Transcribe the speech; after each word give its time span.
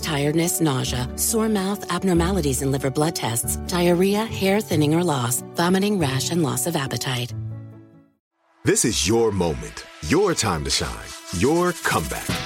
tiredness, 0.00 0.60
nausea, 0.60 1.06
sore 1.16 1.48
mouth, 1.48 1.84
abnormalities 1.92 2.62
in 2.62 2.70
liver 2.72 2.90
blood 2.90 3.14
tests, 3.14 3.56
diarrhea, 3.68 4.24
hair 4.24 4.60
thinning 4.60 4.94
or 4.94 5.04
loss, 5.04 5.42
vomiting, 5.54 5.98
rash, 5.98 6.30
and 6.30 6.42
loss 6.42 6.66
of 6.66 6.76
appetite. 6.76 7.34
This 8.64 8.84
is 8.84 9.06
your 9.06 9.30
moment, 9.30 9.84
your 10.08 10.34
time 10.34 10.64
to 10.64 10.70
shine, 10.70 11.08
your 11.38 11.72
comeback. 11.84 12.45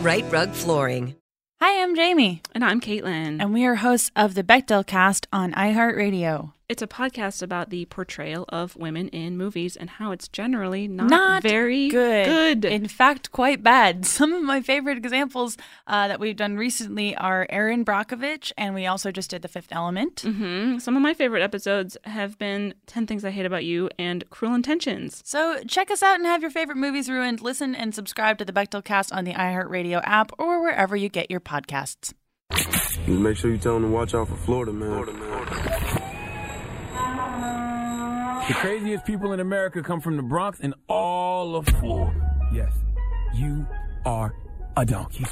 Rite 0.00 0.30
Rug 0.30 0.50
Flooring. 0.52 1.16
Hi, 1.60 1.82
I'm 1.82 1.96
Jamie. 1.96 2.40
And 2.54 2.64
I'm 2.64 2.80
Caitlin. 2.80 3.42
And 3.42 3.52
we 3.52 3.64
are 3.64 3.74
hosts 3.74 4.12
of 4.14 4.34
the 4.34 4.44
Bechdel 4.44 4.86
cast 4.86 5.26
on 5.32 5.52
iHeartRadio. 5.54 6.52
It's 6.68 6.82
a 6.82 6.86
podcast 6.86 7.42
about 7.42 7.70
the 7.70 7.86
portrayal 7.86 8.44
of 8.50 8.76
women 8.76 9.08
in 9.08 9.38
movies 9.38 9.74
and 9.74 9.88
how 9.88 10.10
it's 10.10 10.28
generally 10.28 10.86
not, 10.86 11.08
not 11.08 11.42
very 11.42 11.88
good. 11.88 12.26
good. 12.26 12.64
In 12.66 12.86
fact, 12.88 13.32
quite 13.32 13.62
bad. 13.62 14.04
Some 14.18 14.34
of 14.34 14.42
my 14.42 14.60
favorite 14.60 14.98
examples 14.98 15.56
uh, 15.86 16.08
that 16.08 16.20
we've 16.20 16.36
done 16.36 16.58
recently 16.58 17.16
are 17.16 17.46
Erin 17.48 17.86
Brockovich, 17.86 18.52
and 18.58 18.74
we 18.74 18.84
also 18.84 19.10
just 19.10 19.30
did 19.30 19.40
The 19.40 19.48
Fifth 19.48 19.72
Element. 19.72 20.16
Mm-hmm. 20.16 20.76
Some 20.76 20.94
of 20.94 21.00
my 21.00 21.14
favorite 21.14 21.40
episodes 21.42 21.96
have 22.04 22.36
been 22.36 22.74
10 22.86 23.06
Things 23.06 23.24
I 23.24 23.30
Hate 23.30 23.46
About 23.46 23.64
You 23.64 23.88
and 23.98 24.28
Cruel 24.28 24.54
Intentions. 24.54 25.22
So 25.24 25.62
check 25.66 25.90
us 25.90 26.02
out 26.02 26.16
and 26.16 26.26
have 26.26 26.42
your 26.42 26.50
favorite 26.50 26.76
movies 26.76 27.08
ruined. 27.08 27.40
Listen 27.40 27.74
and 27.74 27.94
subscribe 27.94 28.36
to 28.38 28.44
the 28.44 28.52
Bechdel 28.52 28.84
cast 28.84 29.10
on 29.10 29.24
the 29.24 29.32
iHeartRadio 29.32 30.02
app 30.04 30.32
or 30.38 30.60
wherever 30.60 30.94
you 30.94 31.08
get 31.08 31.30
your 31.30 31.40
podcasts. 31.40 32.12
Make 33.06 33.38
sure 33.38 33.50
you 33.50 33.58
tell 33.58 33.74
them 33.74 33.84
to 33.84 33.88
watch 33.88 34.14
out 34.14 34.28
for 34.28 34.36
Florida, 34.36 34.72
man. 34.72 34.90
Florida, 34.90 35.12
man. 35.14 35.87
The 38.48 38.54
craziest 38.54 39.04
people 39.04 39.34
in 39.34 39.40
America 39.40 39.82
come 39.82 40.00
from 40.00 40.16
the 40.16 40.22
Bronx 40.22 40.58
and 40.60 40.72
all 40.88 41.54
of 41.54 41.66
Florida. 41.66 42.48
Yes, 42.50 42.72
you 43.34 43.66
are 44.06 44.34
a 44.74 44.86
donkey. 44.86 45.26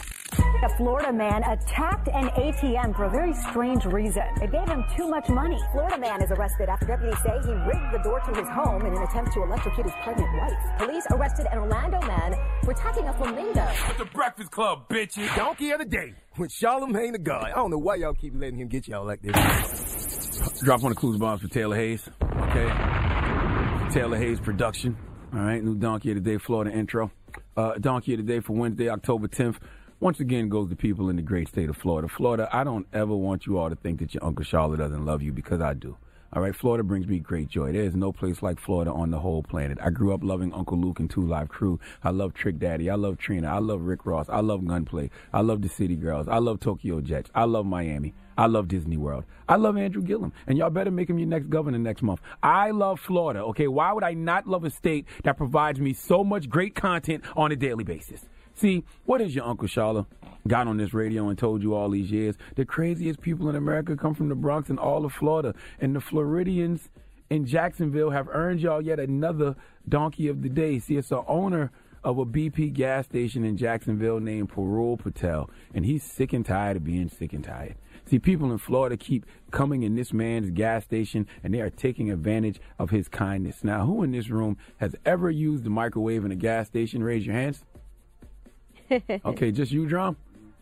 A 0.62 0.68
Florida 0.70 1.12
man 1.12 1.42
attacked 1.44 2.08
an 2.08 2.28
ATM 2.28 2.96
for 2.96 3.04
a 3.04 3.10
very 3.10 3.34
strange 3.34 3.84
reason. 3.84 4.22
It 4.40 4.50
gave 4.50 4.66
him 4.66 4.84
too 4.96 5.06
much 5.06 5.28
money. 5.28 5.58
Florida 5.70 5.98
man 5.98 6.22
is 6.22 6.30
arrested 6.30 6.70
after 6.70 6.86
deputies 6.86 7.18
say 7.22 7.38
he 7.44 7.52
rigged 7.52 7.92
the 7.92 8.00
door 8.02 8.20
to 8.20 8.34
his 8.34 8.48
home 8.48 8.86
in 8.86 8.94
an 8.94 9.02
attempt 9.02 9.34
to 9.34 9.42
electrocute 9.42 9.84
his 9.84 9.94
pregnant 10.02 10.32
wife. 10.38 10.54
Police 10.78 11.04
arrested 11.10 11.46
an 11.52 11.58
Orlando 11.58 12.00
man 12.06 12.34
for 12.64 12.70
attacking 12.70 13.06
a 13.06 13.12
flamingo. 13.12 13.60
At 13.60 13.98
the 13.98 14.06
Breakfast 14.06 14.50
Club, 14.50 14.88
bitches. 14.88 15.34
Donkey 15.36 15.72
of 15.72 15.78
the 15.80 15.84
day 15.84 16.14
with 16.38 16.50
Charlemagne 16.50 17.12
the 17.12 17.18
God. 17.18 17.44
I 17.44 17.56
don't 17.56 17.70
know 17.70 17.78
why 17.78 17.96
y'all 17.96 18.14
keep 18.14 18.32
letting 18.34 18.58
him 18.58 18.68
get 18.68 18.88
y'all 18.88 19.04
like 19.04 19.20
this. 19.20 20.60
Drop 20.64 20.82
one 20.82 20.92
of 20.92 20.96
clues 20.96 21.18
bombs 21.18 21.42
for 21.42 21.48
Taylor 21.48 21.76
Hayes. 21.76 22.08
Okay. 22.22 23.90
Taylor 23.92 24.16
Hayes 24.16 24.40
production. 24.40 24.96
All 25.34 25.40
right. 25.40 25.62
New 25.62 25.74
Donkey 25.74 26.12
of 26.12 26.16
the 26.16 26.22
Day 26.22 26.38
Florida 26.38 26.72
intro. 26.74 27.10
Uh, 27.56 27.74
Donkey 27.74 28.14
of 28.14 28.18
the 28.18 28.24
Day 28.24 28.40
for 28.40 28.54
Wednesday, 28.54 28.88
October 28.88 29.28
10th. 29.28 29.56
Once 29.98 30.20
again, 30.20 30.50
goes 30.50 30.68
to 30.68 30.76
people 30.76 31.08
in 31.08 31.16
the 31.16 31.22
great 31.22 31.48
state 31.48 31.70
of 31.70 31.76
Florida. 31.76 32.06
Florida, 32.06 32.46
I 32.52 32.64
don't 32.64 32.86
ever 32.92 33.16
want 33.16 33.46
you 33.46 33.56
all 33.56 33.70
to 33.70 33.76
think 33.76 34.00
that 34.00 34.12
your 34.12 34.22
Uncle 34.22 34.44
Charlotte 34.44 34.76
doesn't 34.76 35.06
love 35.06 35.22
you 35.22 35.32
because 35.32 35.62
I 35.62 35.72
do. 35.72 35.96
All 36.34 36.42
right, 36.42 36.54
Florida 36.54 36.84
brings 36.84 37.06
me 37.06 37.18
great 37.18 37.48
joy. 37.48 37.72
There 37.72 37.82
is 37.82 37.96
no 37.96 38.12
place 38.12 38.42
like 38.42 38.60
Florida 38.60 38.92
on 38.92 39.10
the 39.10 39.18
whole 39.18 39.42
planet. 39.42 39.78
I 39.80 39.88
grew 39.88 40.12
up 40.12 40.22
loving 40.22 40.52
Uncle 40.52 40.76
Luke 40.76 41.00
and 41.00 41.08
Two 41.08 41.26
Live 41.26 41.48
Crew. 41.48 41.80
I 42.04 42.10
love 42.10 42.34
Trick 42.34 42.58
Daddy. 42.58 42.90
I 42.90 42.96
love 42.96 43.16
Trina. 43.16 43.48
I 43.48 43.58
love 43.58 43.80
Rick 43.80 44.04
Ross. 44.04 44.28
I 44.28 44.40
love 44.40 44.66
Gunplay. 44.66 45.08
I 45.32 45.40
love 45.40 45.62
the 45.62 45.68
City 45.70 45.96
Girls. 45.96 46.28
I 46.28 46.38
love 46.40 46.60
Tokyo 46.60 47.00
Jetz. 47.00 47.30
I 47.34 47.44
love 47.44 47.64
Miami. 47.64 48.12
I 48.36 48.48
love 48.48 48.68
Disney 48.68 48.98
World. 48.98 49.24
I 49.48 49.56
love 49.56 49.78
Andrew 49.78 50.02
Gillum. 50.02 50.34
And 50.46 50.58
y'all 50.58 50.68
better 50.68 50.90
make 50.90 51.08
him 51.08 51.18
your 51.18 51.28
next 51.28 51.48
governor 51.48 51.78
next 51.78 52.02
month. 52.02 52.20
I 52.42 52.70
love 52.70 53.00
Florida, 53.00 53.40
okay? 53.44 53.66
Why 53.66 53.94
would 53.94 54.04
I 54.04 54.12
not 54.12 54.46
love 54.46 54.64
a 54.64 54.70
state 54.70 55.06
that 55.24 55.38
provides 55.38 55.80
me 55.80 55.94
so 55.94 56.22
much 56.22 56.50
great 56.50 56.74
content 56.74 57.24
on 57.34 57.50
a 57.50 57.56
daily 57.56 57.84
basis? 57.84 58.26
See, 58.56 58.84
what 59.04 59.20
is 59.20 59.34
your 59.34 59.44
Uncle 59.44 59.68
Shala 59.68 60.06
got 60.48 60.66
on 60.66 60.78
this 60.78 60.94
radio 60.94 61.28
and 61.28 61.38
told 61.38 61.62
you 61.62 61.74
all 61.74 61.90
these 61.90 62.10
years? 62.10 62.36
The 62.54 62.64
craziest 62.64 63.20
people 63.20 63.50
in 63.50 63.54
America 63.54 63.96
come 63.96 64.14
from 64.14 64.30
the 64.30 64.34
Bronx 64.34 64.70
and 64.70 64.78
all 64.78 65.04
of 65.04 65.12
Florida. 65.12 65.54
And 65.78 65.94
the 65.94 66.00
Floridians 66.00 66.88
in 67.28 67.44
Jacksonville 67.44 68.10
have 68.10 68.28
earned 68.30 68.60
y'all 68.60 68.80
yet 68.80 68.98
another 68.98 69.56
donkey 69.86 70.26
of 70.28 70.40
the 70.40 70.48
day. 70.48 70.78
See, 70.78 70.96
it's 70.96 71.10
the 71.10 71.22
owner 71.26 71.70
of 72.02 72.16
a 72.18 72.24
BP 72.24 72.72
gas 72.72 73.04
station 73.04 73.44
in 73.44 73.58
Jacksonville 73.58 74.20
named 74.20 74.50
Parul 74.50 74.98
Patel, 74.98 75.50
and 75.74 75.84
he's 75.84 76.02
sick 76.02 76.32
and 76.32 76.46
tired 76.46 76.78
of 76.78 76.84
being 76.84 77.10
sick 77.10 77.34
and 77.34 77.44
tired. 77.44 77.74
See, 78.06 78.18
people 78.18 78.50
in 78.52 78.58
Florida 78.58 78.96
keep 78.96 79.26
coming 79.50 79.82
in 79.82 79.96
this 79.96 80.14
man's 80.14 80.50
gas 80.50 80.84
station 80.84 81.26
and 81.42 81.52
they 81.52 81.60
are 81.60 81.70
taking 81.70 82.10
advantage 82.10 82.60
of 82.78 82.88
his 82.88 83.08
kindness. 83.08 83.64
Now, 83.64 83.84
who 83.84 84.02
in 84.02 84.12
this 84.12 84.30
room 84.30 84.56
has 84.78 84.94
ever 85.04 85.28
used 85.28 85.64
the 85.64 85.70
microwave 85.70 86.24
in 86.24 86.30
a 86.30 86.36
gas 86.36 86.68
station? 86.68 87.02
Raise 87.02 87.26
your 87.26 87.34
hands. 87.34 87.64
okay, 89.24 89.52
just 89.52 89.72
you, 89.72 89.86
Drum? 89.86 90.16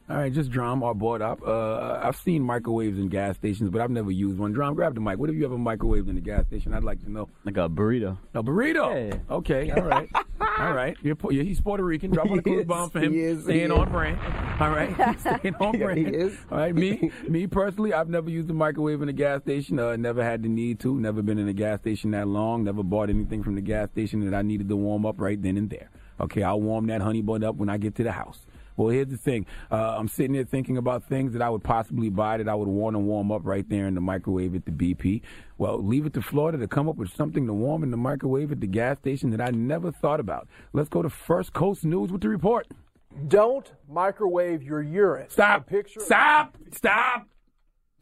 All 0.07 0.17
right, 0.19 0.31
just 0.31 0.51
drum 0.51 0.83
or 0.83 0.95
board 0.95 1.23
up. 1.23 1.41
Uh, 1.43 1.99
I've 2.03 2.17
seen 2.17 2.43
microwaves 2.43 2.99
in 2.99 3.09
gas 3.09 3.37
stations, 3.37 3.71
but 3.71 3.81
I've 3.81 3.91
never 3.91 4.11
used 4.11 4.37
one. 4.39 4.53
Drum, 4.53 4.75
grab 4.75 4.95
the 4.95 5.01
mic. 5.01 5.19
What 5.19 5.31
have 5.31 5.37
you 5.37 5.47
ever 5.47 5.57
microwaved 5.57 6.11
in 6.11 6.19
a 6.19 6.21
gas 6.21 6.45
station? 6.45 6.75
I'd 6.75 6.85
like 6.85 7.03
to 7.05 7.11
know. 7.11 7.31
Like 7.47 7.57
a 7.57 7.71
burrito. 7.71 8.19
A 8.35 8.43
burrito. 8.43 9.13
Yeah. 9.15 9.19
Okay, 9.35 9.71
all 9.71 9.81
right, 9.83 10.11
all 10.59 10.75
right. 10.75 10.95
You're, 11.03 11.17
yeah, 11.31 11.43
he's 11.43 11.59
Puerto 11.63 11.83
Rican. 11.83 12.11
Drop 12.11 12.31
on 12.31 12.39
a 12.39 12.43
cool 12.43 12.63
bomb 12.65 12.91
for 12.91 13.01
him. 13.01 13.15
he 13.15 13.21
is, 13.21 13.45
staying 13.45 13.71
he 13.71 13.71
on 13.71 13.87
is. 13.89 13.93
brand. 13.93 14.19
All 14.61 14.69
right, 14.69 15.19
staying 15.21 15.55
on 15.55 15.73
Yeah, 15.73 15.85
brand. 15.87 15.99
he 15.99 16.05
is. 16.15 16.37
All 16.53 16.59
right, 16.59 16.75
me, 16.75 17.11
me 17.27 17.47
personally, 17.47 17.95
I've 17.95 18.11
never 18.11 18.29
used 18.29 18.51
a 18.51 18.55
microwave 18.55 19.01
in 19.01 19.09
a 19.09 19.13
gas 19.15 19.41
station. 19.41 19.79
Uh, 19.79 19.97
never 19.97 20.23
had 20.23 20.43
the 20.43 20.51
need 20.51 20.81
to. 20.81 21.01
Never 21.01 21.23
been 21.23 21.39
in 21.39 21.49
a 21.49 21.55
gas 21.55 21.81
station 21.81 22.11
that 22.11 22.29
long. 22.29 22.65
Never 22.65 22.83
bought 22.83 23.09
anything 23.09 23.43
from 23.43 23.55
the 23.55 23.63
gas 23.63 23.89
station 23.89 24.23
that 24.31 24.37
I 24.37 24.43
needed 24.43 24.69
to 24.69 24.77
warm 24.77 25.07
up 25.07 25.19
right 25.19 25.41
then 25.41 25.57
and 25.57 25.71
there. 25.71 25.89
Okay, 26.21 26.43
I'll 26.43 26.61
warm 26.61 26.87
that 26.87 27.01
honey 27.01 27.23
bun 27.23 27.45
up 27.45 27.57
when 27.57 27.69
I 27.69 27.77
get 27.77 27.95
to 27.97 28.05
the 28.05 28.13
house. 28.13 28.47
Well, 28.77 28.89
here's 28.89 29.09
the 29.09 29.17
thing. 29.17 29.47
Uh, 29.71 29.97
I'm 29.97 30.09
sitting 30.09 30.33
there 30.33 30.45
thinking 30.45 30.77
about 30.77 31.05
things 31.05 31.33
that 31.33 31.43
I 31.43 31.49
would 31.49 31.63
possibly 31.63 32.09
buy 32.09 32.39
that 32.39 32.49
I 32.49 32.55
would 32.55 32.69
want 32.69 32.95
to 32.95 32.99
warm 32.99 33.31
up 33.31 33.43
right 33.45 33.69
there 33.69 33.87
in 33.87 33.95
the 33.95 34.01
microwave 34.01 34.55
at 34.55 34.65
the 34.65 34.73
BP. 34.73 35.23
Well, 35.59 35.81
leave 35.81 36.07
it 36.07 36.15
to 36.15 36.23
Florida 36.23 36.59
to 36.59 36.67
come 36.67 36.89
up 36.89 36.97
with 36.97 37.15
something 37.15 37.47
to 37.47 37.53
warm 37.53 37.85
in 37.85 37.91
the 37.93 37.97
microwave 37.97 38.51
at 38.51 38.61
the 38.61 38.67
gas 38.67 38.99
station 38.99 39.31
that 39.31 39.41
I 39.41 39.51
never 39.51 39.93
thought 39.93 40.19
about. 40.19 40.49
Let's 40.73 40.89
go 40.89 41.03
to 41.03 41.11
First 41.11 41.53
Coast 41.53 41.85
News 41.85 42.11
with 42.11 42.23
the 42.23 42.29
report. 42.29 42.67
Don't 43.29 43.71
microwave 43.89 44.63
your 44.63 44.83
urine. 44.83 45.31
Stop. 45.31 45.63
A 45.63 45.65
picture 45.65 46.01
Stop. 46.01 46.57
Stop. 46.73 47.29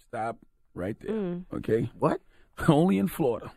Stop 0.09 0.39
right 0.75 0.97
there. 1.01 1.41
Okay? 1.53 1.91
What? 1.99 2.21
Only 2.69 2.99
in 2.99 3.09
Florida. 3.09 3.53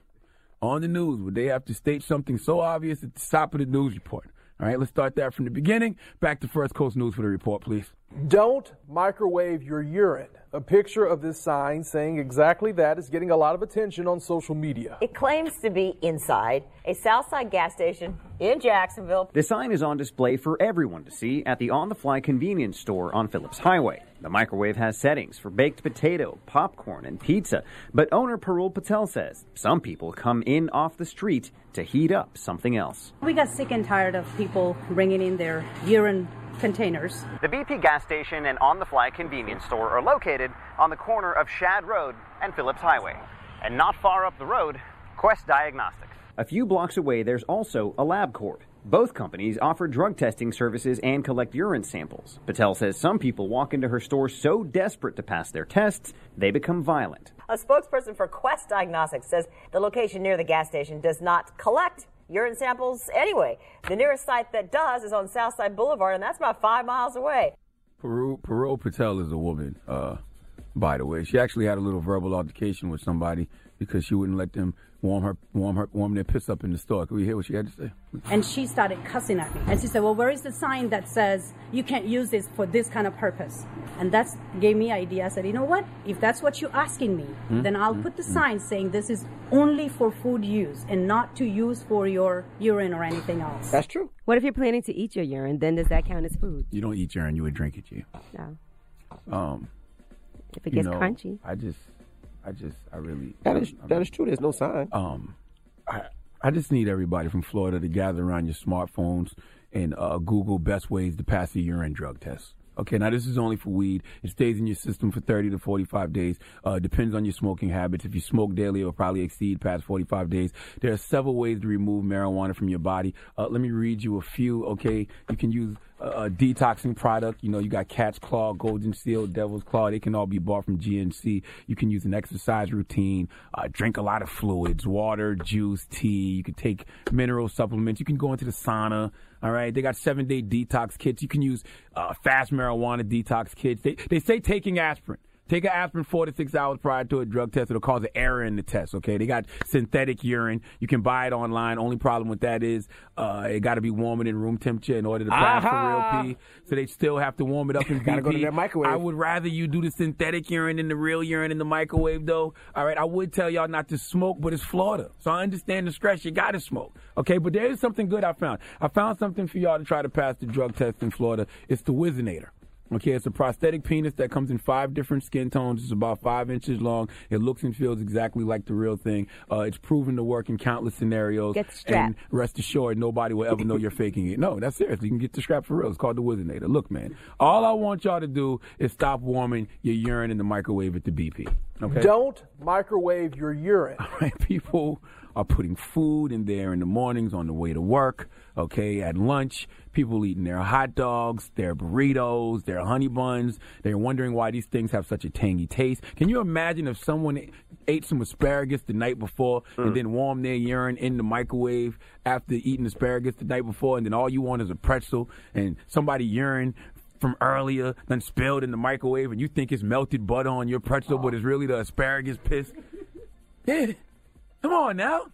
On 0.61 0.81
the 0.81 0.87
news 0.87 1.21
would 1.21 1.35
they 1.35 1.45
have 1.45 1.63
to 1.65 1.73
state 1.73 2.03
something 2.03 2.37
so 2.37 2.59
obvious 2.59 3.03
at 3.03 3.13
the 3.13 3.19
top 3.19 3.53
of 3.53 3.59
the 3.59 3.65
news 3.65 3.93
report. 3.93 4.29
All 4.59 4.67
right, 4.67 4.79
let's 4.79 4.91
start 4.91 5.15
that 5.17 5.33
from 5.33 5.45
the 5.45 5.51
beginning. 5.51 5.97
Back 6.21 6.39
to 6.41 6.47
First 6.47 6.73
Coast 6.73 6.95
News 6.95 7.15
for 7.15 7.23
the 7.23 7.27
report, 7.27 7.61
please. 7.61 7.91
Don't 8.27 8.71
microwave 8.87 9.61
your 9.61 9.81
urine. 9.81 10.29
A 10.53 10.61
picture 10.61 11.05
of 11.05 11.21
this 11.21 11.37
sign 11.37 11.83
saying 11.83 12.17
exactly 12.17 12.71
that 12.71 12.97
is 12.97 13.09
getting 13.09 13.29
a 13.29 13.35
lot 13.35 13.55
of 13.55 13.61
attention 13.61 14.07
on 14.07 14.21
social 14.21 14.55
media. 14.55 14.97
It 15.01 15.13
claims 15.13 15.57
to 15.61 15.69
be 15.69 15.97
inside 16.01 16.63
a 16.85 16.93
Southside 16.93 17.51
gas 17.51 17.73
station 17.73 18.17
in 18.39 18.61
Jacksonville. 18.61 19.29
The 19.33 19.43
sign 19.43 19.73
is 19.73 19.83
on 19.83 19.97
display 19.97 20.37
for 20.37 20.59
everyone 20.61 21.03
to 21.03 21.11
see 21.11 21.43
at 21.45 21.59
the 21.59 21.71
on 21.71 21.89
the 21.89 21.95
fly 21.95 22.21
convenience 22.21 22.79
store 22.79 23.13
on 23.13 23.27
Phillips 23.27 23.59
Highway. 23.59 24.01
The 24.21 24.29
microwave 24.29 24.77
has 24.77 24.97
settings 24.97 25.37
for 25.37 25.49
baked 25.49 25.83
potato, 25.83 26.39
popcorn, 26.45 27.05
and 27.05 27.19
pizza, 27.19 27.63
but 27.93 28.07
owner 28.13 28.37
Parul 28.37 28.73
Patel 28.73 29.07
says 29.07 29.43
some 29.55 29.81
people 29.81 30.13
come 30.13 30.41
in 30.45 30.69
off 30.69 30.95
the 30.95 31.05
street 31.05 31.51
to 31.73 31.83
heat 31.83 32.13
up 32.13 32.37
something 32.37 32.77
else. 32.77 33.11
We 33.21 33.33
got 33.33 33.49
sick 33.49 33.71
and 33.71 33.83
tired 33.85 34.15
of 34.15 34.25
people 34.37 34.77
bringing 34.89 35.21
in 35.21 35.35
their 35.35 35.65
urine 35.85 36.29
containers. 36.59 37.23
The 37.41 37.47
BP 37.47 37.81
gas 37.81 38.03
station 38.03 38.45
and 38.45 38.57
on 38.59 38.79
the 38.79 38.85
fly 38.85 39.09
convenience 39.09 39.63
store 39.65 39.89
are 39.89 40.01
located 40.01 40.51
on 40.77 40.89
the 40.89 40.95
corner 40.95 41.31
of 41.31 41.49
Shad 41.49 41.85
Road 41.85 42.15
and 42.41 42.53
Phillips 42.55 42.81
Highway. 42.81 43.15
And 43.63 43.77
not 43.77 43.95
far 43.95 44.25
up 44.25 44.37
the 44.37 44.45
road, 44.45 44.79
Quest 45.17 45.47
Diagnostics. 45.47 46.15
A 46.37 46.43
few 46.43 46.65
blocks 46.65 46.97
away, 46.97 47.23
there's 47.23 47.43
also 47.43 47.95
a 47.97 48.03
LabCorp. 48.03 48.59
Both 48.83 49.13
companies 49.13 49.57
offer 49.59 49.87
drug 49.87 50.15
testing 50.15 50.51
services 50.51 50.99
and 51.01 51.23
collect 51.23 51.55
urine 51.55 51.83
samples. 51.83 52.39
Patel 52.45 52.75
says 52.75 52.97
some 52.97 53.17
people 53.17 53.47
walk 53.47 53.73
into 53.73 53.87
her 53.87 53.99
store 53.99 54.29
so 54.29 54.63
desperate 54.63 55.15
to 55.15 55.23
pass 55.23 55.49
their 55.49 55.65
tests, 55.65 56.13
they 56.37 56.51
become 56.51 56.83
violent. 56.83 57.31
A 57.49 57.57
spokesperson 57.57 58.15
for 58.15 58.27
Quest 58.27 58.69
Diagnostics 58.69 59.27
says 59.27 59.47
the 59.71 59.79
location 59.79 60.21
near 60.21 60.37
the 60.37 60.43
gas 60.43 60.67
station 60.67 61.01
does 61.01 61.19
not 61.19 61.57
collect 61.57 62.07
urine 62.29 62.55
samples 62.55 63.09
anyway. 63.13 63.57
The 63.87 63.95
nearest 63.95 64.25
site 64.25 64.51
that 64.51 64.71
does 64.71 65.03
is 65.03 65.13
on 65.13 65.27
Southside 65.27 65.75
Boulevard, 65.75 66.15
and 66.15 66.23
that's 66.23 66.37
about 66.37 66.61
five 66.61 66.85
miles 66.85 67.15
away. 67.15 67.53
Parul, 68.03 68.39
Parul 68.41 68.79
Patel 68.79 69.19
is 69.19 69.31
a 69.31 69.37
woman, 69.37 69.77
uh, 69.87 70.17
by 70.75 70.97
the 70.97 71.05
way. 71.05 71.23
She 71.23 71.39
actually 71.39 71.65
had 71.65 71.77
a 71.77 71.81
little 71.81 72.01
verbal 72.01 72.33
altercation 72.35 72.89
with 72.89 73.01
somebody 73.01 73.47
because 73.77 74.05
she 74.05 74.15
wouldn't 74.15 74.37
let 74.37 74.53
them 74.53 74.73
warm 75.01 75.23
her, 75.23 75.37
warm 75.53 75.75
her, 75.75 75.89
warm 75.93 76.15
their 76.15 76.23
piss 76.23 76.49
up 76.49 76.63
in 76.63 76.71
the 76.71 76.77
store. 76.77 77.05
Can 77.05 77.17
we 77.17 77.25
hear 77.25 77.35
what 77.35 77.45
she 77.45 77.53
had 77.55 77.67
to 77.67 77.73
say? 77.73 77.91
And 78.31 78.43
she 78.43 78.65
started 78.65 79.03
cussing 79.05 79.39
at 79.39 79.53
me. 79.53 79.61
And 79.67 79.79
she 79.79 79.87
said, 79.87 80.01
Well, 80.01 80.15
where 80.15 80.29
is 80.29 80.41
the 80.41 80.51
sign 80.51 80.89
that 80.89 81.07
says 81.07 81.53
you 81.71 81.83
can't 81.83 82.05
use 82.05 82.29
this 82.29 82.47
for 82.55 82.65
this 82.65 82.87
kind 82.89 83.05
of 83.05 83.15
purpose? 83.17 83.65
And 83.99 84.11
that 84.11 84.27
gave 84.59 84.75
me 84.75 84.91
idea. 84.91 85.25
I 85.25 85.29
said, 85.29 85.45
You 85.45 85.53
know 85.53 85.63
what? 85.63 85.85
If 86.05 86.19
that's 86.19 86.41
what 86.41 86.61
you're 86.61 86.75
asking 86.75 87.15
me, 87.17 87.27
Mm, 87.49 87.61
then 87.63 87.75
I'll 87.75 87.93
mm, 87.93 88.01
put 88.01 88.17
the 88.17 88.23
mm. 88.23 88.33
sign 88.33 88.59
saying 88.59 88.89
this 88.91 89.09
is 89.09 89.25
only 89.51 89.87
for 89.87 90.11
food 90.11 90.43
use 90.43 90.85
and 90.89 91.07
not 91.07 91.35
to 91.35 91.45
use 91.45 91.83
for 91.83 92.07
your 92.07 92.45
urine 92.59 92.93
or 92.93 93.03
anything 93.03 93.41
else. 93.41 93.69
That's 93.69 93.87
true. 93.87 94.09
What 94.25 94.37
if 94.37 94.43
you're 94.43 94.53
planning 94.53 94.81
to 94.83 94.93
eat 94.93 95.15
your 95.15 95.25
urine? 95.25 95.59
Then 95.59 95.75
does 95.75 95.87
that 95.89 96.05
count 96.05 96.25
as 96.25 96.35
food? 96.37 96.65
You 96.71 96.81
don't 96.81 96.97
eat 96.97 97.13
urine, 97.13 97.35
you 97.35 97.43
would 97.43 97.53
drink 97.53 97.77
it, 97.77 97.85
you. 97.89 98.03
No. 98.37 98.57
Um, 99.31 99.67
If 100.57 100.67
it 100.67 100.73
you 100.73 100.83
gets 100.83 100.87
know, 100.87 100.99
crunchy. 100.99 101.39
I 101.43 101.55
just, 101.55 101.79
I 102.45 102.51
just, 102.51 102.77
I 102.93 102.97
really. 102.97 103.35
That 103.43 103.57
is- 103.57 103.73
I- 103.83 103.87
that 103.87 104.01
is 104.01 104.09
true. 104.09 104.25
There's 104.25 104.41
no 104.41 104.51
sign. 104.51 104.89
Um, 104.91 105.35
I, 105.87 106.03
I 106.41 106.51
just 106.51 106.71
need 106.71 106.87
everybody 106.87 107.29
from 107.29 107.41
Florida 107.41 107.79
to 107.79 107.87
gather 107.87 108.23
around 108.23 108.45
your 108.45 108.55
smartphones 108.55 109.33
and 109.73 109.93
uh, 109.97 110.17
Google 110.19 110.59
best 110.59 110.89
ways 110.91 111.15
to 111.17 111.23
pass 111.23 111.55
a 111.55 111.59
urine 111.59 111.93
drug 111.93 112.19
test. 112.19 112.53
Okay, 112.77 112.97
now 112.97 113.09
this 113.09 113.25
is 113.25 113.37
only 113.37 113.55
for 113.55 113.69
weed. 113.69 114.03
It 114.21 114.31
stays 114.31 114.59
in 114.59 114.67
your 114.67 114.75
system 114.75 115.09
for 115.09 115.21
30 115.21 115.51
to 115.51 115.57
45 115.57 116.11
days. 116.11 116.37
Uh, 116.61 116.77
depends 116.77 117.15
on 117.15 117.23
your 117.23 117.31
smoking 117.31 117.69
habits. 117.69 118.03
If 118.03 118.13
you 118.13 118.19
smoke 118.19 118.53
daily, 118.53 118.81
it'll 118.81 118.91
probably 118.91 119.21
exceed 119.21 119.61
past 119.61 119.85
45 119.85 120.29
days. 120.29 120.51
There 120.81 120.91
are 120.91 120.97
several 120.97 121.35
ways 121.35 121.61
to 121.61 121.67
remove 121.67 122.03
marijuana 122.03 122.53
from 122.53 122.67
your 122.67 122.79
body. 122.79 123.15
Uh, 123.37 123.47
let 123.47 123.61
me 123.61 123.71
read 123.71 124.03
you 124.03 124.17
a 124.17 124.21
few. 124.21 124.65
Okay, 124.65 125.07
you 125.29 125.37
can 125.37 125.53
use 125.53 125.77
a, 125.99 126.29
detoxing 126.29 126.95
product. 126.95 127.43
You 127.43 127.49
know, 127.49 127.59
you 127.59 127.69
got 127.69 127.87
Cat's 127.87 128.19
Claw, 128.19 128.53
Golden 128.53 128.93
Seal, 128.93 129.27
Devil's 129.27 129.63
Claw. 129.63 129.89
They 129.89 129.99
can 129.99 130.15
all 130.15 130.27
be 130.27 130.39
bought 130.39 130.65
from 130.65 130.79
GNC. 130.79 131.41
You 131.67 131.75
can 131.75 131.89
use 131.89 132.05
an 132.05 132.13
exercise 132.13 132.71
routine. 132.71 133.29
Uh, 133.53 133.67
drink 133.71 133.97
a 133.97 134.01
lot 134.01 134.21
of 134.21 134.29
fluids, 134.29 134.85
water, 134.85 135.35
juice, 135.35 135.85
tea. 135.89 136.31
You 136.31 136.43
can 136.43 136.53
take 136.53 136.85
mineral 137.11 137.49
supplements. 137.49 137.99
You 137.99 138.05
can 138.05 138.17
go 138.17 138.31
into 138.31 138.45
the 138.45 138.51
sauna. 138.51 139.11
All 139.43 139.51
right, 139.51 139.73
they 139.73 139.81
got 139.81 139.95
seven 139.95 140.27
day 140.27 140.41
detox 140.41 140.97
kits. 140.97 141.21
You 141.21 141.27
can 141.27 141.41
use 141.41 141.63
uh, 141.95 142.13
fast 142.23 142.51
marijuana 142.51 143.03
detox 143.03 143.53
kits. 143.53 143.81
They 143.81 143.95
they 144.09 144.19
say 144.19 144.39
taking 144.39 144.79
aspirin. 144.79 145.19
Take 145.47 145.63
an 145.63 145.71
aspirin 145.71 146.03
four 146.03 146.25
to 146.25 146.33
six 146.33 146.55
hours 146.55 146.79
prior 146.81 147.03
to 147.05 147.19
a 147.19 147.25
drug 147.25 147.51
test. 147.51 147.69
It'll 147.69 147.79
cause 147.79 148.01
an 148.01 148.09
error 148.15 148.43
in 148.43 148.55
the 148.55 148.63
test. 148.63 148.95
Okay, 148.95 149.17
they 149.17 149.27
got 149.27 149.45
synthetic 149.65 150.23
urine. 150.23 150.61
You 150.79 150.87
can 150.87 151.01
buy 151.01 151.27
it 151.27 151.33
online. 151.33 151.77
Only 151.77 151.97
problem 151.97 152.29
with 152.29 152.39
that 152.41 152.63
is 152.63 152.87
uh, 153.15 153.47
it 153.49 153.59
got 153.59 153.75
to 153.75 153.81
be 153.81 153.91
warmer 153.91 154.23
than 154.23 154.35
room 154.35 154.57
temperature 154.57 154.97
in 154.97 155.05
order 155.05 155.25
to 155.25 155.29
pass 155.29 155.63
Aha! 155.63 156.13
the 156.13 156.23
real 156.23 156.33
pee. 156.33 156.37
So 156.67 156.75
they 156.75 156.87
still 156.87 157.17
have 157.17 157.37
to 157.37 157.45
warm 157.45 157.69
it 157.69 157.75
up 157.75 157.89
in 157.91 157.99
Gotta 158.03 158.21
go 158.21 158.31
to 158.31 158.39
that 158.39 158.53
microwave. 158.53 158.91
I 158.91 158.95
would 158.95 159.15
rather 159.15 159.47
you 159.47 159.67
do 159.67 159.81
the 159.81 159.91
synthetic 159.91 160.49
urine 160.49 160.77
than 160.77 160.87
the 160.87 160.95
real 160.95 161.23
urine 161.23 161.51
in 161.51 161.59
the 161.59 161.65
microwave, 161.65 162.25
though. 162.25 162.55
All 162.75 162.85
right, 162.85 162.97
I 162.97 163.05
would 163.05 163.31
tell 163.31 163.49
y'all 163.49 163.67
not 163.67 163.87
to 163.89 163.97
smoke, 163.99 164.37
but 164.39 164.51
it's 164.53 164.63
Florida, 164.63 165.11
so 165.19 165.29
I 165.29 165.43
understand 165.43 165.85
the 165.87 165.91
stress. 165.91 166.25
You 166.25 166.31
got 166.31 166.51
to 166.51 166.59
smoke, 166.59 166.97
okay? 167.17 167.37
But 167.37 167.53
there 167.53 167.67
is 167.67 167.79
something 167.79 168.09
good 168.09 168.23
I 168.23 168.33
found. 168.33 168.59
I 168.81 168.87
found 168.87 169.19
something 169.19 169.47
for 169.47 169.59
y'all 169.59 169.77
to 169.77 169.85
try 169.85 170.01
to 170.01 170.09
pass 170.09 170.35
the 170.39 170.47
drug 170.47 170.75
test 170.75 171.03
in 171.03 171.11
Florida. 171.11 171.45
It's 171.69 171.83
the 171.83 171.93
Whizzinator. 171.93 172.49
Okay, 172.93 173.11
it's 173.11 173.25
a 173.25 173.31
prosthetic 173.31 173.83
penis 173.83 174.13
that 174.13 174.29
comes 174.29 174.51
in 174.51 174.59
five 174.59 174.93
different 174.93 175.23
skin 175.23 175.49
tones. 175.49 175.81
It's 175.83 175.91
about 175.91 176.21
five 176.21 176.51
inches 176.51 176.79
long. 176.79 177.09
It 177.31 177.39
looks 177.39 177.63
and 177.63 177.75
feels 177.75 177.99
exactly 177.99 178.43
like 178.43 178.65
the 178.65 178.75
real 178.75 178.95
thing. 178.95 179.27
Uh, 179.51 179.61
it's 179.61 179.77
proven 179.77 180.15
to 180.17 180.23
work 180.23 180.49
in 180.49 180.57
countless 180.57 180.93
scenarios. 180.93 181.55
Get 181.55 181.69
the 181.69 181.75
strap. 181.75 182.05
And 182.05 182.15
rest 182.29 182.59
assured, 182.59 182.99
nobody 182.99 183.33
will 183.33 183.47
ever 183.47 183.63
know 183.63 183.75
you're 183.75 183.89
faking 183.89 184.27
it. 184.27 184.39
No, 184.39 184.59
that's 184.59 184.77
serious. 184.77 185.01
You 185.01 185.09
can 185.09 185.17
get 185.17 185.33
the 185.33 185.41
strap 185.41 185.65
for 185.65 185.77
real. 185.77 185.89
It's 185.89 185.97
called 185.97 186.17
the 186.17 186.21
Whizzinator. 186.21 186.67
Look, 186.67 186.91
man, 186.91 187.17
all 187.39 187.65
I 187.65 187.71
want 187.71 188.05
y'all 188.05 188.19
to 188.19 188.27
do 188.27 188.61
is 188.77 188.91
stop 188.91 189.21
warming 189.21 189.67
your 189.81 189.95
urine 189.95 190.29
in 190.29 190.37
the 190.37 190.43
microwave 190.43 190.95
at 190.95 191.05
the 191.05 191.11
BP. 191.11 191.51
Okay? 191.81 192.01
Don't 192.01 192.41
microwave 192.61 193.35
your 193.35 193.51
urine. 193.51 193.97
right? 194.21 194.37
People 194.39 195.01
are 195.35 195.45
putting 195.45 195.75
food 195.75 196.31
in 196.31 196.45
there 196.45 196.73
in 196.73 196.79
the 196.79 196.85
mornings 196.85 197.33
on 197.33 197.47
the 197.47 197.53
way 197.53 197.73
to 197.73 197.81
work, 197.81 198.29
okay, 198.57 199.01
at 199.01 199.17
lunch. 199.17 199.67
People 199.91 200.25
eating 200.25 200.43
their 200.43 200.59
hot 200.59 200.95
dogs, 200.95 201.51
their 201.55 201.75
burritos, 201.75 202.65
their 202.65 202.83
honey 202.85 203.07
buns. 203.07 203.59
They're 203.83 203.97
wondering 203.97 204.33
why 204.33 204.51
these 204.51 204.65
things 204.65 204.91
have 204.91 205.05
such 205.07 205.25
a 205.25 205.29
tangy 205.29 205.67
taste. 205.67 206.01
Can 206.15 206.29
you 206.29 206.39
imagine 206.39 206.87
if 206.87 206.97
someone 207.03 207.49
ate 207.87 208.05
some 208.05 208.21
asparagus 208.21 208.81
the 208.81 208.93
night 208.93 209.19
before 209.19 209.63
and 209.77 209.91
mm. 209.91 209.95
then 209.95 210.11
warmed 210.11 210.43
their 210.43 210.55
urine 210.55 210.97
in 210.97 211.17
the 211.17 211.23
microwave 211.23 211.97
after 212.25 212.55
eating 212.55 212.85
asparagus 212.85 213.35
the 213.35 213.45
night 213.45 213.65
before, 213.65 213.97
and 213.97 214.05
then 214.05 214.13
all 214.13 214.29
you 214.29 214.41
want 214.41 214.61
is 214.61 214.69
a 214.69 214.75
pretzel 214.75 215.29
and 215.53 215.75
somebody 215.87 216.25
urine 216.25 216.73
from 217.19 217.35
earlier 217.41 217.95
then 218.07 218.21
spilled 218.21 218.63
in 218.63 218.71
the 218.71 218.77
microwave 218.77 219.31
and 219.31 219.39
you 219.39 219.47
think 219.47 219.71
it's 219.71 219.83
melted 219.83 220.27
butter 220.27 220.49
on 220.49 220.67
your 220.67 220.79
pretzel, 220.79 221.17
but 221.17 221.33
it's 221.33 221.43
really 221.43 221.65
the 221.65 221.79
asparagus 221.79 222.37
piss? 222.43 222.71
Yeah. 223.67 223.93
Come 224.65 224.73
on 224.73 224.97
now. 224.97 225.27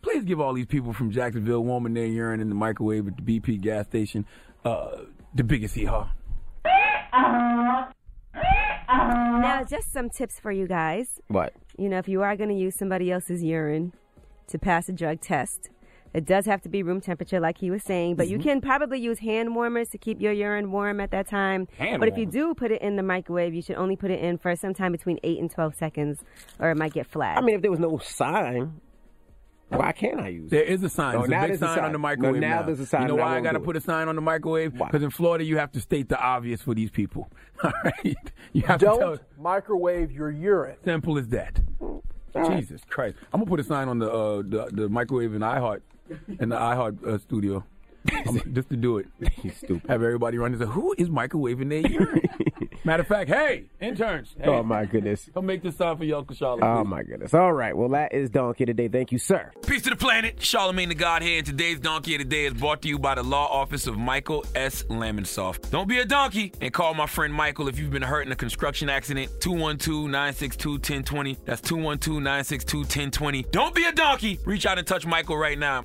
Please 0.00 0.24
give 0.24 0.40
all 0.40 0.54
these 0.54 0.64
people 0.64 0.94
from 0.94 1.10
Jacksonville 1.10 1.62
warming 1.62 1.92
their 1.92 2.06
urine 2.06 2.40
in 2.40 2.48
the 2.48 2.54
microwave 2.54 3.06
at 3.06 3.14
the 3.14 3.22
BP 3.22 3.60
gas 3.60 3.84
station 3.84 4.24
uh, 4.64 5.02
the 5.34 5.44
biggest 5.44 5.74
hee 5.74 5.84
haw. 5.84 6.08
Now, 8.32 9.64
just 9.68 9.92
some 9.92 10.08
tips 10.08 10.40
for 10.40 10.50
you 10.50 10.66
guys. 10.66 11.20
What? 11.28 11.52
You 11.76 11.90
know, 11.90 11.98
if 11.98 12.08
you 12.08 12.22
are 12.22 12.36
going 12.36 12.48
to 12.48 12.54
use 12.54 12.74
somebody 12.74 13.12
else's 13.12 13.42
urine 13.42 13.92
to 14.46 14.58
pass 14.58 14.88
a 14.88 14.92
drug 14.92 15.20
test, 15.20 15.68
it 16.14 16.24
does 16.24 16.46
have 16.46 16.62
to 16.62 16.68
be 16.68 16.82
room 16.82 17.00
temperature, 17.00 17.40
like 17.40 17.58
he 17.58 17.70
was 17.70 17.82
saying, 17.82 18.14
but 18.14 18.28
you 18.28 18.38
Mhm. 18.38 18.42
can 18.42 18.60
probably 18.60 18.98
use 19.00 19.18
hand 19.18 19.54
warmers 19.54 19.88
to 19.90 19.98
keep 19.98 20.20
your 20.20 20.32
urine 20.32 20.70
warm 20.72 21.00
at 21.00 21.10
that 21.10 21.26
time. 21.28 21.66
Hand 21.76 21.98
but 22.00 22.08
if 22.08 22.16
you 22.16 22.24
do 22.24 22.54
put 22.54 22.70
it 22.70 22.80
in 22.80 22.96
the 22.96 23.02
microwave, 23.02 23.52
you 23.52 23.60
should 23.62 23.76
only 23.76 23.96
put 23.96 24.10
it 24.10 24.20
in 24.20 24.38
for 24.38 24.54
sometime 24.56 24.92
between 24.92 25.18
8 25.24 25.40
and 25.40 25.50
12 25.50 25.74
seconds, 25.74 26.24
or 26.60 26.70
it 26.70 26.76
might 26.76 26.92
get 26.94 27.06
flat. 27.06 27.36
I 27.36 27.40
mean, 27.40 27.56
if 27.56 27.62
there 27.62 27.70
was 27.70 27.80
no 27.80 27.98
sign, 27.98 28.80
why 29.70 29.90
can't 29.92 30.20
I 30.20 30.28
use 30.28 30.46
it? 30.46 30.50
There 30.50 30.62
is 30.62 30.84
a 30.84 30.88
sign. 30.88 31.16
Oh, 31.16 31.18
There's 31.20 31.28
a 31.28 31.30
now 31.32 31.40
big 31.40 31.48
there's 31.50 31.62
a 31.62 31.66
sign, 31.66 31.76
sign. 31.78 31.84
on 31.86 31.92
the 31.92 31.98
No, 31.98 32.02
microwave. 32.02 32.40
now 32.40 32.62
there's 32.62 32.78
a 32.80 32.86
sign 32.86 33.02
You 33.02 33.08
know 33.08 33.14
and 33.14 33.22
I 33.22 33.26
why 33.26 33.36
I 33.38 33.40
got 33.40 33.52
to 33.52 33.60
put 33.60 33.76
a 33.76 33.80
sign 33.80 34.06
on 34.08 34.14
the 34.14 34.22
microwave? 34.22 34.74
Because 34.74 35.02
in 35.02 35.10
Florida, 35.10 35.42
you 35.44 35.56
have 35.58 35.72
to 35.72 35.80
state 35.80 36.08
the 36.08 36.20
obvious 36.20 36.62
for 36.62 36.74
these 36.74 36.90
people. 36.90 37.28
All 37.64 37.72
right? 37.84 38.16
You 38.52 38.62
have 38.62 38.78
to 38.80 38.86
tell. 38.86 38.98
Don't 39.00 39.20
microwave 39.38 40.12
your 40.12 40.30
urine. 40.30 40.76
Simple 40.84 41.18
as 41.18 41.26
that. 41.28 41.60
right. 42.34 42.56
Jesus 42.60 42.82
Christ! 42.88 43.16
I'm 43.32 43.40
gonna 43.40 43.50
put 43.50 43.58
a 43.60 43.64
sign 43.64 43.88
on 43.88 43.98
the 43.98 44.10
uh, 44.10 44.42
the, 44.46 44.68
the 44.72 44.88
microwave 44.88 45.34
in 45.34 45.40
iHeart 45.40 45.80
in 46.40 46.48
the 46.50 46.56
iHeart 46.56 47.04
uh, 47.06 47.18
studio. 47.18 47.64
I'm- 48.12 48.40
just 48.54 48.68
to 48.68 48.76
do 48.76 48.98
it. 48.98 49.06
stupid. 49.56 49.88
Have 49.88 50.02
everybody 50.02 50.36
run 50.38 50.52
and 50.52 50.60
say, 50.60 50.68
"Who 50.68 50.94
is 50.98 51.08
microwaving 51.08 51.70
their 51.70 51.90
urine?" 51.90 52.20
Matter 52.86 53.00
of 53.00 53.06
fact, 53.08 53.30
hey 53.30 53.64
interns, 53.80 54.34
hey, 54.38 54.46
Oh 54.46 54.62
my 54.62 54.84
goodness. 54.84 55.30
Come 55.32 55.46
make 55.46 55.62
this 55.62 55.74
sign 55.76 55.96
for 55.96 56.04
your 56.04 56.18
Uncle 56.18 56.36
Charlotte. 56.36 56.64
Oh 56.66 56.84
my 56.84 57.02
goodness. 57.02 57.32
All 57.32 57.50
right. 57.54 57.74
Well, 57.74 57.88
that 57.88 58.12
is 58.12 58.28
Donkey 58.28 58.66
today. 58.66 58.88
Thank 58.88 59.10
you, 59.10 59.16
sir. 59.16 59.50
Peace 59.66 59.80
to 59.82 59.90
the 59.90 59.96
planet. 59.96 60.42
Charlemagne 60.42 60.90
the 60.90 60.94
God 60.94 61.22
here, 61.22 61.38
and 61.38 61.46
today's 61.46 61.80
Donkey 61.80 62.14
of 62.16 62.18
the 62.18 62.26
Day 62.26 62.44
is 62.44 62.52
brought 62.52 62.82
to 62.82 62.88
you 62.88 62.98
by 62.98 63.14
the 63.14 63.22
law 63.22 63.46
office 63.46 63.86
of 63.86 63.96
Michael 63.96 64.44
S. 64.54 64.82
Lamonsoff. 64.90 65.70
Don't 65.70 65.88
be 65.88 65.98
a 66.00 66.04
donkey 66.04 66.52
and 66.60 66.74
call 66.74 66.92
my 66.92 67.06
friend 67.06 67.32
Michael 67.32 67.68
if 67.68 67.78
you've 67.78 67.90
been 67.90 68.02
hurt 68.02 68.26
in 68.26 68.32
a 68.32 68.36
construction 68.36 68.90
accident. 68.90 69.30
212-962-1020. 69.40 71.38
That's 71.46 71.62
212-962-1020. 71.62 73.50
Don't 73.50 73.74
be 73.74 73.84
a 73.84 73.92
donkey. 73.92 74.38
Reach 74.44 74.66
out 74.66 74.76
and 74.76 74.86
touch 74.86 75.06
Michael 75.06 75.38
right 75.38 75.58
now. 75.58 75.84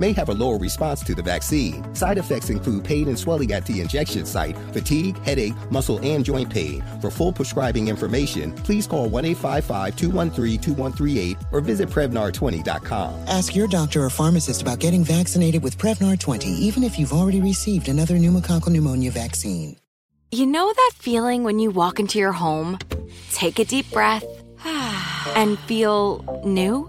may 0.00 0.12
have 0.12 0.30
a 0.30 0.34
lower 0.34 0.58
response 0.58 1.04
to 1.04 1.14
the 1.14 1.22
vaccine. 1.22 1.94
Side 1.94 2.18
effects 2.18 2.50
include 2.50 2.84
pain 2.84 3.08
and 3.08 3.18
swelling 3.18 3.52
at 3.52 3.66
the 3.66 3.80
injection 3.80 4.26
site, 4.26 4.56
fatigue, 4.72 5.16
headache, 5.18 5.54
muscle, 5.70 6.00
and 6.02 6.24
joint 6.24 6.50
pain. 6.50 6.82
For 7.00 7.10
full 7.10 7.32
prescribing 7.32 7.88
information, 7.88 8.52
please 8.52 8.86
call 8.86 9.08
1 9.08 9.24
855 9.24 9.96
213 9.96 10.60
2138 10.60 11.36
or 11.52 11.60
visit 11.60 11.88
Prevnar20.com. 11.88 13.28
Ask 13.28 13.54
your 13.54 13.68
doctor 13.68 14.02
or 14.02 14.10
pharmacist 14.10 14.62
about 14.62 14.78
getting 14.78 15.04
vaccinated 15.04 15.62
with 15.62 15.78
Prevnar 15.78 16.18
20, 16.18 16.48
even 16.48 16.82
if 16.82 16.98
you've 16.98 17.12
already 17.12 17.40
received 17.40 17.88
another 17.88 18.16
pneumococcal 18.16 18.68
pneumonia 18.70 19.10
vaccine. 19.10 19.76
You 20.32 20.46
know 20.46 20.72
that 20.72 20.92
feeling 20.94 21.42
when 21.42 21.58
you 21.58 21.70
walk 21.70 21.98
into 21.98 22.18
your 22.18 22.32
home, 22.32 22.78
take 23.32 23.58
a 23.58 23.64
deep 23.64 23.90
breath, 23.90 24.24
and 24.64 25.58
feel 25.60 26.42
new? 26.44 26.88